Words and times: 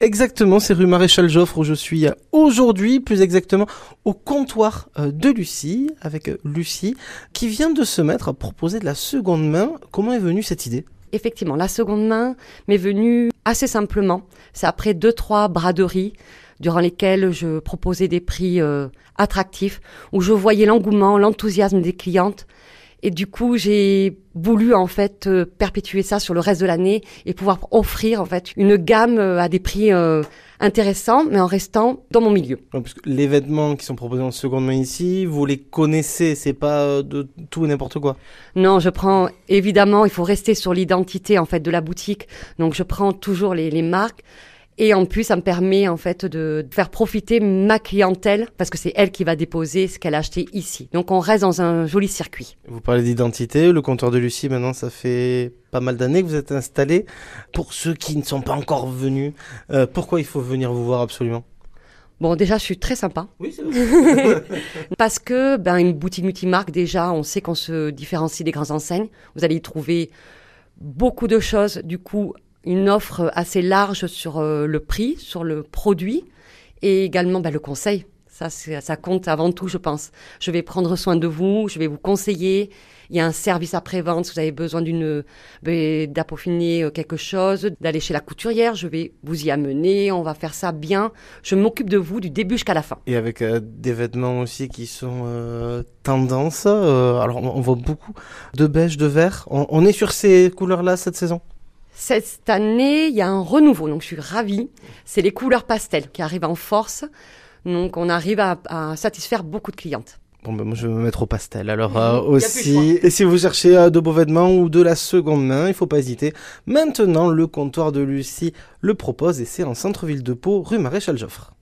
Exactement, 0.00 0.60
c'est 0.60 0.74
rue 0.74 0.86
Maréchal 0.86 1.28
Joffre 1.28 1.58
où 1.58 1.64
je 1.64 1.74
suis 1.74 2.06
aujourd'hui, 2.30 3.00
plus 3.00 3.20
exactement 3.20 3.66
au 4.04 4.14
comptoir 4.14 4.88
euh, 4.96 5.10
de 5.10 5.28
Lucie, 5.28 5.90
avec 6.00 6.30
Lucie, 6.44 6.96
qui 7.32 7.48
vient 7.48 7.70
de 7.70 7.82
se 7.82 8.00
mettre 8.00 8.28
à 8.28 8.32
proposer 8.32 8.78
de 8.78 8.84
la 8.84 8.94
seconde 8.94 9.50
main. 9.50 9.72
Comment 9.90 10.12
est 10.12 10.20
venue 10.20 10.44
cette 10.44 10.66
idée? 10.66 10.84
Effectivement, 11.10 11.56
la 11.56 11.66
seconde 11.66 12.06
main 12.06 12.36
m'est 12.68 12.76
venue 12.76 13.32
assez 13.44 13.66
simplement. 13.66 14.22
C'est 14.52 14.68
après 14.68 14.94
deux, 14.94 15.12
trois 15.12 15.48
braderies 15.48 16.12
durant 16.60 16.78
lesquelles 16.78 17.32
je 17.32 17.58
proposais 17.58 18.06
des 18.06 18.20
prix 18.20 18.60
euh, 18.60 18.86
attractifs, 19.16 19.80
où 20.12 20.20
je 20.20 20.32
voyais 20.32 20.66
l'engouement, 20.66 21.18
l'enthousiasme 21.18 21.82
des 21.82 21.92
clientes 21.92 22.46
et 23.02 23.10
du 23.10 23.26
coup, 23.26 23.56
j'ai 23.56 24.18
voulu 24.34 24.74
en 24.74 24.86
fait 24.86 25.26
euh, 25.26 25.44
perpétuer 25.44 26.02
ça 26.02 26.18
sur 26.18 26.34
le 26.34 26.40
reste 26.40 26.60
de 26.60 26.66
l'année 26.66 27.02
et 27.26 27.34
pouvoir 27.34 27.60
offrir 27.70 28.20
en 28.20 28.24
fait 28.24 28.52
une 28.56 28.76
gamme 28.76 29.18
euh, 29.18 29.40
à 29.40 29.48
des 29.48 29.60
prix 29.60 29.92
euh, 29.92 30.22
intéressants, 30.58 31.24
mais 31.24 31.38
en 31.38 31.46
restant 31.46 32.00
dans 32.10 32.20
mon 32.20 32.30
milieu. 32.30 32.58
les 33.04 33.26
vêtements 33.28 33.76
qui 33.76 33.84
sont 33.84 33.94
proposés 33.94 34.22
en 34.22 34.32
seconde 34.32 34.66
main 34.66 34.74
ici, 34.74 35.26
vous 35.26 35.46
les 35.46 35.58
connaissez, 35.58 36.34
c'est 36.34 36.52
pas 36.52 37.02
de 37.02 37.28
tout 37.50 37.64
et 37.64 37.68
n'importe 37.68 38.00
quoi? 38.00 38.16
Non, 38.56 38.80
je 38.80 38.90
prends 38.90 39.28
évidemment, 39.48 40.04
il 40.04 40.10
faut 40.10 40.24
rester 40.24 40.54
sur 40.54 40.74
l'identité 40.74 41.38
en 41.38 41.46
fait 41.46 41.60
de 41.60 41.70
la 41.70 41.80
boutique, 41.80 42.26
donc 42.58 42.74
je 42.74 42.82
prends 42.82 43.12
toujours 43.12 43.54
les, 43.54 43.70
les 43.70 43.82
marques. 43.82 44.22
Et 44.80 44.94
en 44.94 45.06
plus, 45.06 45.24
ça 45.24 45.34
me 45.34 45.42
permet 45.42 45.88
en 45.88 45.96
fait 45.96 46.24
de 46.24 46.64
faire 46.70 46.88
profiter 46.88 47.40
ma 47.40 47.80
clientèle 47.80 48.46
parce 48.56 48.70
que 48.70 48.78
c'est 48.78 48.92
elle 48.94 49.10
qui 49.10 49.24
va 49.24 49.34
déposer 49.34 49.88
ce 49.88 49.98
qu'elle 49.98 50.14
a 50.14 50.18
acheté 50.18 50.46
ici. 50.52 50.88
Donc 50.92 51.10
on 51.10 51.18
reste 51.18 51.42
dans 51.42 51.60
un 51.60 51.86
joli 51.86 52.06
circuit. 52.06 52.56
Vous 52.68 52.80
parlez 52.80 53.02
d'identité, 53.02 53.72
le 53.72 53.82
comptoir 53.82 54.12
de 54.12 54.18
Lucie 54.18 54.48
maintenant 54.48 54.72
ça 54.72 54.88
fait 54.88 55.52
pas 55.72 55.80
mal 55.80 55.96
d'années 55.96 56.22
que 56.22 56.28
vous 56.28 56.36
êtes 56.36 56.52
installé. 56.52 57.06
Pour 57.52 57.72
ceux 57.72 57.94
qui 57.94 58.16
ne 58.16 58.22
sont 58.22 58.40
pas 58.40 58.52
encore 58.52 58.88
venus, 58.88 59.32
euh, 59.70 59.86
pourquoi 59.86 60.20
il 60.20 60.26
faut 60.26 60.40
venir 60.40 60.72
vous 60.72 60.84
voir 60.84 61.00
absolument? 61.00 61.44
Bon, 62.20 62.34
déjà, 62.34 62.58
je 62.58 62.64
suis 62.64 62.78
très 62.78 62.96
sympa. 62.96 63.28
Oui, 63.38 63.54
c'est 63.54 63.62
Parce 64.98 65.20
que, 65.20 65.56
ben, 65.56 65.76
une 65.76 65.92
boutique 65.92 66.24
multimarque, 66.24 66.72
déjà, 66.72 67.12
on 67.12 67.22
sait 67.22 67.40
qu'on 67.40 67.54
se 67.54 67.90
différencie 67.90 68.44
des 68.44 68.50
grandes 68.50 68.72
enseignes. 68.72 69.06
Vous 69.36 69.44
allez 69.44 69.54
y 69.54 69.60
trouver 69.60 70.10
beaucoup 70.80 71.28
de 71.28 71.38
choses, 71.38 71.80
du 71.84 71.98
coup, 71.98 72.34
une 72.64 72.88
offre 72.88 73.30
assez 73.34 73.62
large 73.62 74.06
sur 74.06 74.38
euh, 74.38 74.66
le 74.66 74.80
prix, 74.80 75.16
sur 75.18 75.44
le 75.44 75.62
produit 75.62 76.24
et 76.82 77.04
également 77.04 77.40
bah, 77.40 77.50
le 77.50 77.60
conseil. 77.60 78.06
Ça, 78.28 78.50
ça 78.50 78.96
compte 78.96 79.26
avant 79.26 79.50
tout, 79.50 79.66
je 79.66 79.78
pense. 79.78 80.12
Je 80.38 80.52
vais 80.52 80.62
prendre 80.62 80.94
soin 80.94 81.16
de 81.16 81.26
vous, 81.26 81.68
je 81.68 81.80
vais 81.80 81.88
vous 81.88 81.98
conseiller. 81.98 82.70
Il 83.10 83.16
y 83.16 83.20
a 83.20 83.26
un 83.26 83.32
service 83.32 83.74
après-vente 83.74 84.26
si 84.26 84.32
vous 84.32 84.38
avez 84.38 84.52
besoin 84.52 84.80
d'une 84.80 85.24
bah, 85.64 85.72
euh, 85.72 86.90
quelque 86.90 87.16
chose, 87.16 87.70
d'aller 87.80 87.98
chez 87.98 88.12
la 88.12 88.20
couturière, 88.20 88.76
je 88.76 88.86
vais 88.86 89.12
vous 89.24 89.44
y 89.44 89.50
amener, 89.50 90.12
on 90.12 90.22
va 90.22 90.34
faire 90.34 90.54
ça 90.54 90.70
bien. 90.70 91.10
Je 91.42 91.56
m'occupe 91.56 91.90
de 91.90 91.96
vous 91.96 92.20
du 92.20 92.30
début 92.30 92.56
jusqu'à 92.56 92.74
la 92.74 92.82
fin. 92.82 92.98
Et 93.08 93.16
avec 93.16 93.42
euh, 93.42 93.60
des 93.60 93.92
vêtements 93.92 94.40
aussi 94.40 94.68
qui 94.68 94.86
sont 94.86 95.24
tendance. 96.04 96.66
alors 96.66 97.38
on, 97.38 97.60
voit 97.60 97.74
beaucoup 97.74 98.12
de 98.54 98.68
beige, 98.68 98.98
de 98.98 99.06
vert. 99.06 99.48
on 99.50 99.84
est 99.84 99.92
sur 99.92 100.12
ces 100.12 100.52
couleurs-là 100.54 100.96
cette 100.96 101.16
saison? 101.16 101.40
Cette 102.00 102.48
année, 102.48 103.08
il 103.08 103.14
y 103.14 103.22
a 103.22 103.28
un 103.28 103.40
renouveau, 103.40 103.88
donc 103.88 104.02
je 104.02 104.06
suis 104.06 104.20
ravie. 104.20 104.70
C'est 105.04 105.20
les 105.20 105.32
couleurs 105.32 105.64
pastel 105.64 106.08
qui 106.12 106.22
arrivent 106.22 106.44
en 106.44 106.54
force. 106.54 107.04
Donc 107.66 107.96
on 107.96 108.08
arrive 108.08 108.38
à, 108.38 108.94
satisfaire 108.94 109.42
beaucoup 109.42 109.72
de 109.72 109.76
clientes. 109.76 110.20
Bon, 110.44 110.52
ben 110.52 110.62
moi 110.62 110.76
je 110.76 110.86
vais 110.86 110.94
me 110.94 111.02
mettre 111.02 111.22
au 111.22 111.26
pastel. 111.26 111.68
Alors 111.68 111.98
euh, 111.98 112.20
aussi, 112.20 113.00
et 113.02 113.10
si 113.10 113.24
vous 113.24 113.38
cherchez 113.38 113.76
euh, 113.76 113.90
de 113.90 113.98
beaux 113.98 114.12
vêtements 114.12 114.54
ou 114.54 114.68
de 114.68 114.80
la 114.80 114.94
seconde 114.94 115.44
main, 115.44 115.66
il 115.66 115.74
faut 115.74 115.88
pas 115.88 115.98
hésiter. 115.98 116.32
Maintenant, 116.66 117.28
le 117.30 117.48
comptoir 117.48 117.90
de 117.90 118.00
Lucie 118.00 118.52
le 118.80 118.94
propose 118.94 119.40
et 119.40 119.44
c'est 119.44 119.64
en 119.64 119.74
centre-ville 119.74 120.22
de 120.22 120.34
Pau, 120.34 120.62
rue 120.62 120.78
Maréchal 120.78 121.18
Joffre. 121.18 121.52